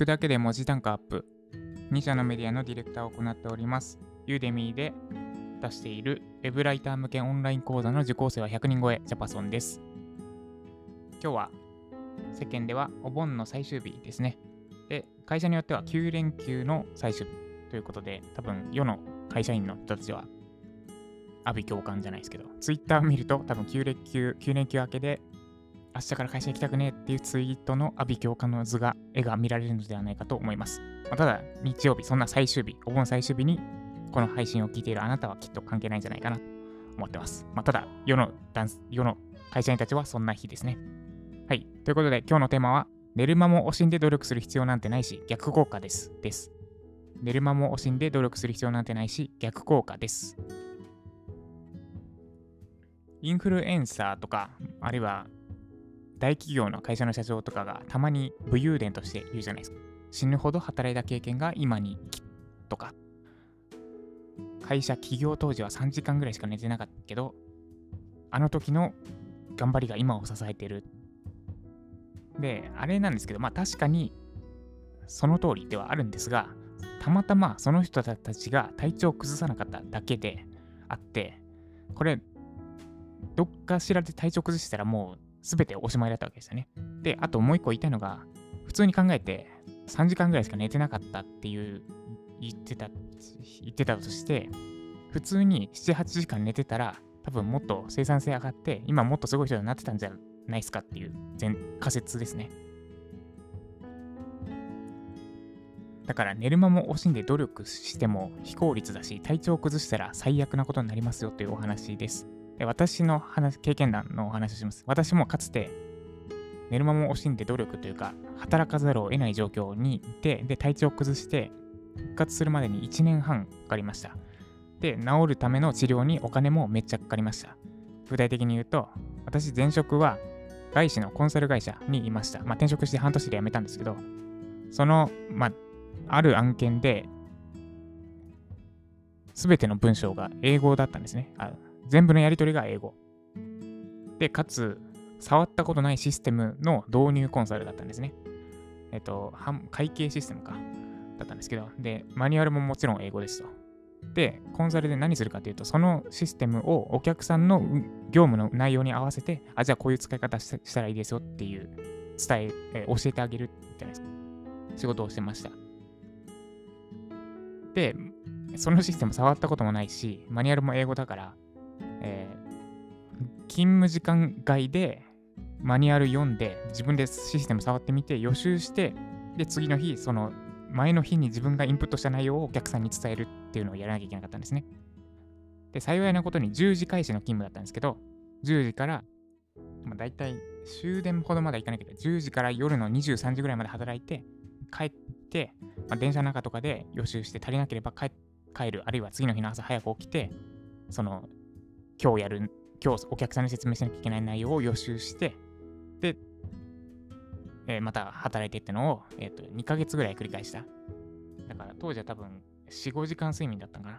[0.00, 1.26] くだけで文字単価アップ。
[1.92, 3.98] 2社のメディアのディレクターを行っております。
[4.26, 4.94] ユーデミーで
[5.60, 9.82] 出しているウェブライター向けオンライン講座の受講生は100人超え、ジャパソンです。
[11.22, 11.50] 今日は
[12.32, 14.38] 世間ではお盆の最終日ですね。
[14.88, 17.32] で、会社によっては9連休の最終日
[17.68, 20.24] ということで、多分世の会社員の人たちは、
[21.44, 25.20] 阿鼻共感じゃないですけど、ツイッターを見ると多分9連休、9連休明けで、
[25.94, 30.80] 明日から会社行きたくねえっていうツイートの阿鼻共感の図が、絵が見られるのではないかと思います。
[31.04, 33.60] まあ、ただ、日曜日、そんな最終日、お盆最終日に、
[34.12, 36.42] この配信を聞いているあなたはきっと関係ないんじゃないかなと
[36.96, 37.46] 思ってます。
[37.54, 39.16] まあ、ただ、世のダンス、世の
[39.50, 40.78] 会社員たちはそんな日ですね。
[41.48, 41.66] はい。
[41.84, 46.12] ということで、今日のテーマは、寝る間も惜しんで努力する必要なんてないし、逆効果です。
[46.22, 46.52] です。
[47.20, 50.36] 寝る間も惜しんで努力する必要なんてないし、逆効果です。
[53.22, 55.26] インフルエンサーとか、あるいは
[56.20, 59.78] 大企業の会社の社長とかがたまに武勇伝として言うじゃないですか。
[60.10, 62.22] 死ぬほど働いた経験が今に生き
[62.68, 62.92] とか、
[64.62, 67.34] 会社起業当時は3時間ぐらいしか寝てなかったけど、
[68.30, 68.92] あの時の
[69.56, 70.84] 頑張りが今を支えてる。
[72.38, 74.12] で、あれなんですけど、まあ確かに
[75.06, 76.48] その通りではあるんですが、
[77.00, 80.44] たまたまその人たちが体調を崩さなかっただけで
[80.86, 81.40] あって、
[81.94, 82.20] これ、
[83.36, 86.68] どっかしらで体調崩したらもう全ておしまいだったわけですよね。
[87.02, 88.24] で、あともう一個言いたいのが、
[88.64, 89.48] 普通に考えて
[89.88, 91.82] 3時間ぐらいしか寝てなかったっていう
[92.40, 92.88] 言ってた、
[93.62, 94.48] 言ってたとして、
[95.10, 100.10] 普通に7、8時間寝てたら、多分もっと生産性上がって、今もっとすごい人になってたんじゃ
[100.46, 102.50] ないですかっていう全仮説ですね。
[106.06, 112.26] だから寝る間も惜しんで努力しても非効率だし、体調を崩したら最悪なことになりますよというお話です。
[112.60, 114.84] で私の話経験談のお話をします。
[114.86, 115.70] 私もかつて
[116.70, 121.50] 寝る間も惜しんで努力というか、働かざるを得ない状況にいて、で、体調を崩して、
[121.96, 124.14] 復活するまでに1年半かかりました。
[124.78, 127.56] で、治るための治療にお金もめっちゃかかりました。
[128.10, 128.88] 具体的に言うと、
[129.24, 130.18] 私前職は
[130.74, 132.40] 外資のコンサル会社にいました。
[132.40, 133.96] まあ、転職して半年で辞めたんですけど、
[134.70, 135.52] その、まあ、
[136.08, 137.08] ある案件で、
[139.32, 141.32] すべての文章が英語だったんですね。
[141.38, 141.52] あ
[141.88, 142.94] 全部のやり取りが英語。
[144.18, 144.80] で、かつ、
[145.18, 148.14] 触ったことないシステムの導入コンサルだったんですね。
[148.92, 149.34] えっと、
[149.70, 150.54] 会計システムか。
[151.20, 153.48] だったんですけど、で、マニュアルももちろん英語ですと。
[154.14, 157.60] で、コンサルで何するかというと、そのシステムをお客さんの
[158.10, 161.68] 業務の内容に合わせて、あ、じゃあこういう使い方したらいいですよっていう
[162.16, 164.06] 伝え、え教えてあげるじゃないですか。
[164.76, 165.50] 仕事をしてました。
[167.74, 167.94] で、
[168.56, 171.34] そのシステム触ったこともないし、マニュアルも英語だから、
[172.02, 175.02] えー、勤務時間外で
[175.62, 178.94] マニュアル読んで、自分でシステム触ってみて、予習して、
[179.36, 180.32] で、次の日、その
[180.70, 184.64] 前の日に自分がインプットした内容をお客さんに伝えるっていうのをやらなきゃいけなかったんですね。
[185.72, 187.96] で、幸いなことに10時開始の勤務だったんですけど、
[188.44, 189.04] 10時から、
[189.84, 190.34] まあ、大体
[190.80, 192.16] 終電ほどまで行かなきゃいけない。
[192.16, 194.24] 10時から夜の23時ぐらいまで働いて、
[194.76, 194.90] 帰っ
[195.30, 195.52] て、
[195.88, 198.10] まあ、電車の中とかで予習して足りなければ帰
[198.70, 200.30] る、あるいは次の日の朝早く起きて、
[200.88, 201.28] その、
[202.02, 202.50] 今日やる、
[202.82, 205.36] 今日お客さんに説明しなきゃいけない内容を予習して、
[206.00, 206.16] で、
[207.66, 210.64] えーまた働いてってのを、えー、と2ヶ月ぐらい繰り返した。
[211.46, 212.40] だから当時は多分
[212.70, 213.98] 4、5時間睡眠だったんかな。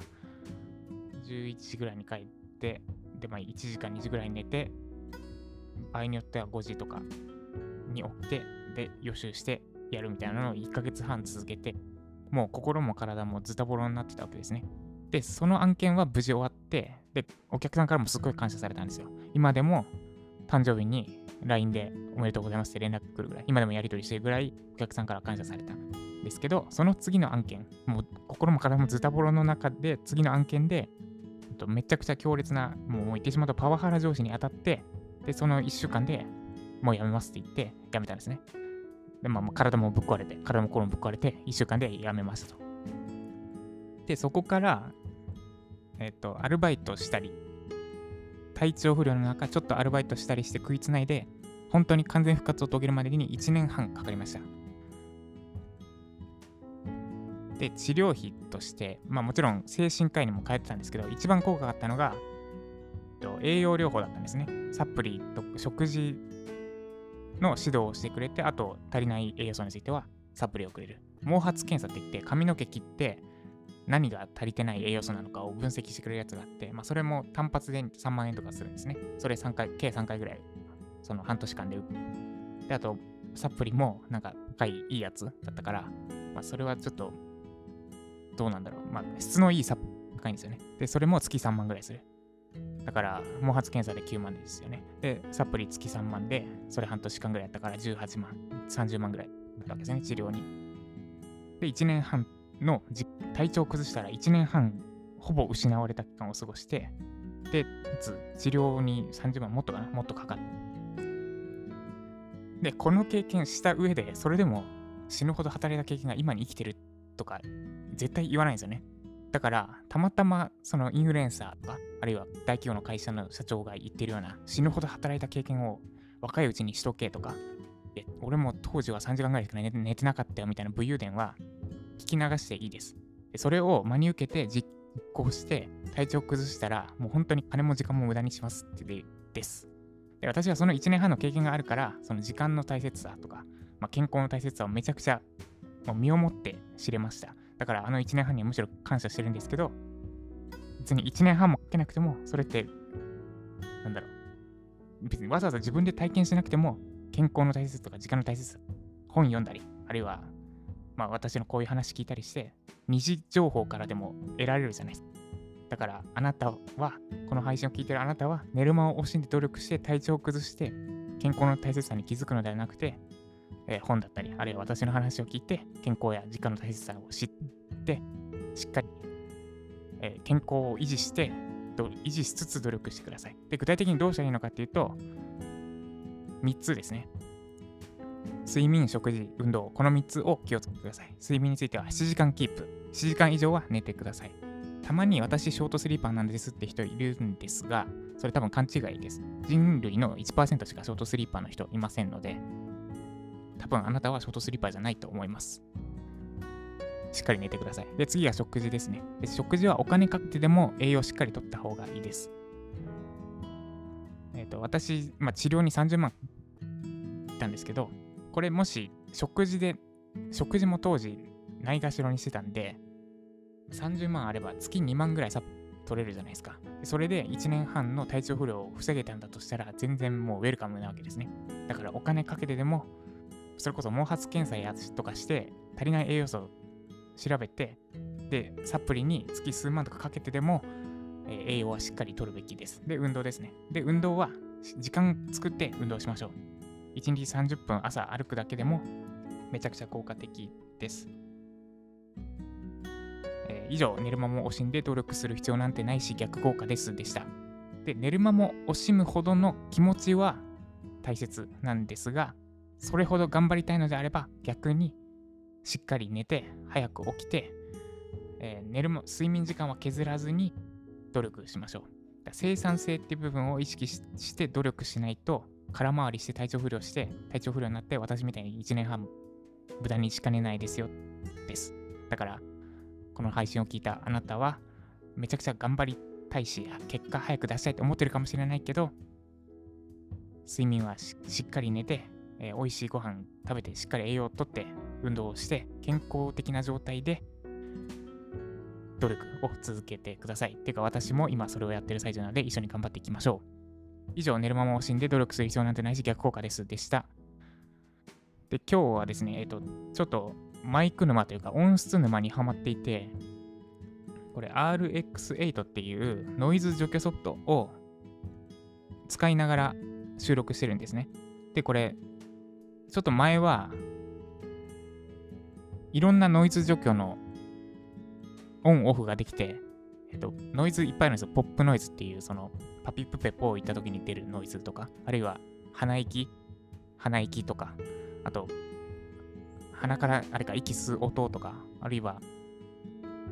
[1.26, 2.26] 11時ぐらいに帰っ
[2.60, 2.82] て、
[3.20, 4.72] で、まあ1時間2時ぐらいに寝て、
[5.94, 7.04] 場合によっては5時とか
[7.94, 8.42] に起きて、
[8.76, 9.62] で、予習して
[9.92, 11.76] やるみたいなのを1ヶ月半続けて、
[12.32, 14.64] もう心も体もズタボロになってたわけですね。
[15.12, 19.08] で、その案件は無事終わって、で、お客さんからもすごい感謝されたんですよ。
[19.34, 19.86] 今でも
[20.48, 25.92] 誕生日に LINE でおめでとうございますって連絡来るぐらい、今でもやり取りしてるぐらいお客さんから感謝されたん
[26.24, 30.90] ですけど、その次の案件、もう心も体もズタボロの中で、次の案件で、
[31.68, 34.84] めちゃくちゃ強烈な、もう言ってしまうとパワハラ上司に当たって、
[35.26, 36.26] で、その1週間で
[36.82, 38.40] もうやめますって言って、やめたんですね。
[39.22, 42.62] で、まあ、体もぶっ壊れて、体も心もぶっ壊れて、1週間でやめましたと。
[44.08, 44.92] で、そこから、
[46.02, 47.32] えっと、アルバイトしたり、
[48.56, 51.28] 体調不良の中、ちょっとアルバイトしたりして食いつないで、
[51.70, 54.40] 本当に完全復活を遂げるまでに1年半かかりました。
[57.60, 64.48] で、治療費として、まあもちろん精神科医にも通ってたんですけど、一番効果があったのが、えっと栄養療法だったんですね。
[64.72, 66.16] サプリと食事
[67.40, 71.00] の指導をしてくれて、あと足りない栄養素についてはサプリをくれる。
[71.24, 73.20] 毛髪検査って言って、髪の毛切って、
[73.88, 78.96] 何が足りてない栄養素なのかを分析してくれるやつがあって、まあ、それも単発で3万円とかするんですね。
[79.18, 80.42] それ3回、計3回ぐらい、
[81.02, 81.96] その半年間で打って。
[82.68, 82.98] で、あと、
[83.34, 85.82] サプリもなんか高いいいやつだったから、
[86.34, 87.12] まあ、それはちょっと、
[88.38, 88.94] どうなんだろう。
[88.94, 90.60] まあ、質のいいサプリ高いんですよね。
[90.80, 92.02] で、それも月3万ぐらいする。
[92.86, 94.84] だから、毛髪検査で9万ですよね。
[95.02, 98.36] で、サプリ月3万で、それ半年間ぐらいやったから18万、
[98.70, 100.42] 30万ぐらいだったわけですね、治療に。
[101.60, 102.26] で、1年半
[102.62, 102.82] の
[103.34, 104.82] 体調を崩したら1年半
[105.20, 106.92] ほぼ失われた期間を過ごして、
[107.52, 107.66] で、
[108.38, 110.42] 治療に30万もっとかなもっとかかる。
[112.62, 114.64] で、この経験した上で、それでも
[115.10, 116.78] 死ぬほど働いた経験が今に生きてる
[117.18, 117.42] とか、
[117.96, 118.84] 絶対言わないんですよね。
[119.32, 125.80] だから、たまたまそのインフルエンサーとか、あるいは大企業の会社の社長が言ってるような死ぬほど働いた経験を
[126.22, 127.34] 若いうちにしとけとか、
[128.22, 131.36] 俺も当時は3時間ぐらいしか寝てなかったよみたいな武勇伝は
[132.02, 132.96] 聞き流していいです。
[133.32, 134.68] でそれを真に受けて実
[135.14, 139.68] 行して体調崩したらもう本当に金も時間も無駄にしますってでです
[140.20, 140.28] で。
[140.28, 143.44] 私はその1年半の経験があるから、その時間の大切さとか、
[143.80, 145.22] まあ、健康の大切さをめちゃくちゃ
[145.86, 147.36] もう身をもって知れました。
[147.58, 149.72] だからあの1年半にはむしろ感謝してるんですけど、
[150.80, 152.66] 別に1年半もかけなくても、それって、
[153.84, 154.10] なんだろう。
[155.04, 156.78] 別にわざわざ自分で体験しなくても、
[157.12, 158.60] 健康の大切さとか時間の大切さ、
[159.08, 160.24] 本読んだり、あるいは、
[160.96, 162.54] まあ私のこういう話聞いたりして、
[162.88, 165.10] 二次情報からでも得られるじゃないですか。
[165.70, 166.94] だからあなたは、
[167.30, 170.74] この配信を聞いてるあなたは、寝る間を惜しんで努力して体調を崩して、
[171.20, 173.00] 健康の大切さに気づくのではなくて、
[173.68, 177.30] えー、本だったり、あるいは私の話を聞いて、健康や時間の大切さを知っ
[177.86, 178.02] て、
[178.56, 178.88] しっかり、
[180.02, 181.32] えー、健康を維持して、
[182.04, 183.36] 維持しつつ努力してください。
[183.50, 184.98] で、具体的にどうしたらいいのかっていうと、
[186.44, 187.08] 3つですね。
[188.46, 191.16] 睡眠、食事、運動、この3つを気をつけてください。
[191.22, 192.68] 睡眠については7時間キープ。
[192.94, 194.32] 7時間以上は寝てください。
[194.84, 197.86] たまに私、ショートスリーパーなんですって人いるんですが、
[198.18, 199.22] それ多分勘違いです。
[199.48, 202.38] 人類の1%しかショートスリーパーの人いませんので、
[203.58, 205.62] 多分あなたはショートスリーパーじゃないと思います。
[207.12, 207.88] しっかり寝てください。
[207.98, 209.02] で、次が食事ですね。
[209.22, 212.32] で食事はお金かけてでも栄養しっかりとった方がいいです。
[214.34, 216.14] えっ、ー、と、私、まあ、治療に30万
[217.30, 217.90] いったんですけど、
[218.32, 219.76] これもし食事で、
[220.32, 221.18] 食事も当時
[221.62, 222.78] ないがしろにしてたんで、
[223.72, 225.42] 30万あれば月2万ぐらいさ
[225.86, 226.58] 取れるじゃないですか。
[226.84, 231.30] それで1年半の体調不良を防げたんだとしたら、全然もうウェルカムなわけですね。
[231.68, 232.86] だからお金かけてでも
[233.62, 236.50] それこそ毛髪検査やとかして足りない栄養素を
[237.16, 237.78] 調べて
[238.30, 240.64] でサプリに月数万とかかけてでも、
[241.28, 244.30] えー、栄養はしっかりとるべきですで運動ですねで運動は
[244.80, 246.51] 時間作って運動しましょう
[246.96, 248.82] 1日30分朝歩くだけでも
[249.52, 250.50] めちゃくちゃ効果的
[250.80, 251.08] です、
[253.50, 257.26] えー、以上寝る間も惜しんで努力する必要なんてないし逆効果ですでした
[257.86, 260.38] で寝る間も惜しむほどの気持ちは
[261.02, 262.34] 大切なんですが
[262.78, 264.94] それほど頑張りたいのであれば逆に
[265.64, 267.52] しっかり寝て早く起きて、
[268.40, 270.54] えー、寝るも睡眠時間は削らずに
[271.14, 271.84] 努力しましょう。
[272.32, 279.08] 生産性っていう部分を意識して努力しないと空回りして体調不良して体調不良になって私みたいに1年半
[279.82, 280.90] 無駄にしかねないですよ
[281.48, 281.74] です。
[282.10, 282.40] だから
[283.14, 284.60] この配信を聞いたあなたは
[285.16, 285.98] めちゃくちゃ頑張り
[286.30, 288.92] たいし結果早く出したいと思ってるかもしれないけど
[290.48, 292.10] 睡眠はしっかり寝て
[292.44, 294.66] えー、美味しいご飯食べてしっかり栄養をとって
[295.04, 297.24] 運動をして健康的な状態で
[299.00, 300.54] 努力を続けてください。
[300.54, 303.61] っていうか私も今それをやってる最中なので一緒に頑張っていきましょう。
[304.16, 307.06] 以上、寝る間も惜しんで努力する必要なんてないし逆効果ですでした。
[308.50, 309.62] で、今日はですね、えっ、ー、と、
[309.94, 313.10] ちょっとマイク沼というか音質沼にはまっていて、
[314.34, 317.70] これ RX8 っていうノイズ除去ソフトを
[319.08, 319.76] 使いながら
[320.18, 321.08] 収録してるんですね。
[321.54, 321.96] で、これ
[322.92, 323.72] ちょっと前は、
[325.94, 327.18] いろんなノイズ除去の
[328.64, 329.56] オンオフができて、
[330.12, 331.30] えっと、ノイズいっぱいあるんですよ。
[331.34, 332.52] ポップノイズっていう、その、
[332.84, 335.40] パピプペポー行った時に出るノイズとか、あるいは
[335.74, 336.30] 鼻息、
[336.98, 337.74] 鼻息とか、
[338.24, 338.48] あと、
[339.72, 342.22] 鼻からあれか息吸う音とか、あるいは、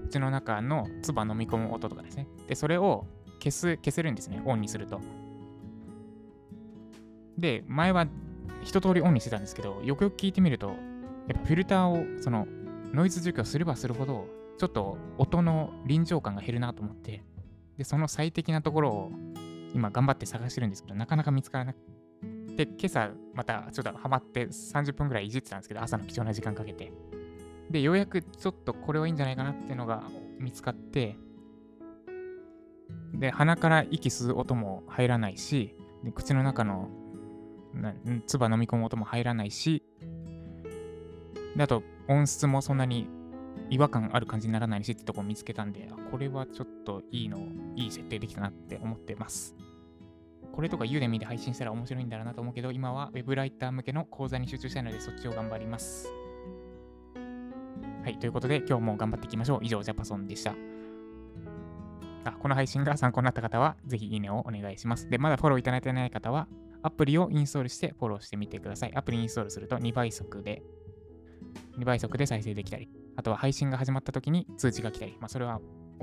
[0.10, 2.28] 口の中の唾飲み込む音とかですね。
[2.48, 3.06] で、それを
[3.40, 4.42] 消す、消せるんですね。
[4.46, 5.00] オンにすると。
[7.38, 8.08] で、前は
[8.64, 10.68] 一通りオンにしてたんですけど、よくよく聞いてみると、
[11.28, 12.48] やっぱフィルターを、その、
[12.94, 14.26] ノイズ除去すればするほど、
[14.60, 17.24] ちょっと音の臨場感が減るなと思って、
[17.78, 19.12] で、その最適なところを
[19.74, 21.80] 今頑張って探してるんですけど、なかなか見つからなく
[22.58, 26.92] て、今朝またちょっとハマって30分ぐらいいじってたんですけど、朝の貴重な時間かけて。
[27.70, 30.04] で、ようやくちょっとこれはいいんじゃないかなっていうのが
[30.38, 31.16] 見つかって、
[33.14, 35.74] で、鼻から息吸う音も入らないし、
[36.04, 36.90] で口の中の
[37.74, 37.94] な
[38.26, 39.84] 唾飲み込む音も入らないし、
[41.56, 43.08] であと音質もそんなに
[43.70, 47.40] 違和感ある感じにならないしってとこを見つけたんで、これはちょっといいの、
[47.76, 49.56] いい設定できたなって思ってます。
[50.52, 56.10] これとかユーデミで配信したら面白いんだろうなと思うけど、今は Web ライター向けの講座に集中したいので、そっちを頑張ります。
[58.04, 59.60] はい、ということで今日も頑張っていきましょう。
[59.62, 60.56] 以上、ジャパソンでした。
[62.26, 65.10] あ、この配信が参考になった方は、ぜひいいねをお願いします。
[65.10, 66.48] で、まだフォローいただいてない方は、
[66.82, 68.96] アプリをインストールしてフォローしてみてください。
[68.96, 70.64] アプリインストールすると2倍速で、
[71.78, 75.60] 2倍速で再生できたり、あとは配信が始まった時に通知が来たり、まあ、それは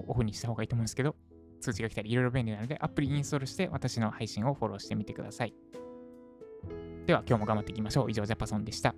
[0.06, 1.16] オフにした方がいいと思うんですけど、
[1.62, 5.54] 通知が来たり、いろいろ便利なので、アプリインストールして私の配信をフォローしてみてください。
[7.06, 8.10] では、今日も頑張っていきましょう。
[8.10, 8.94] 以上、ジャパソンでした。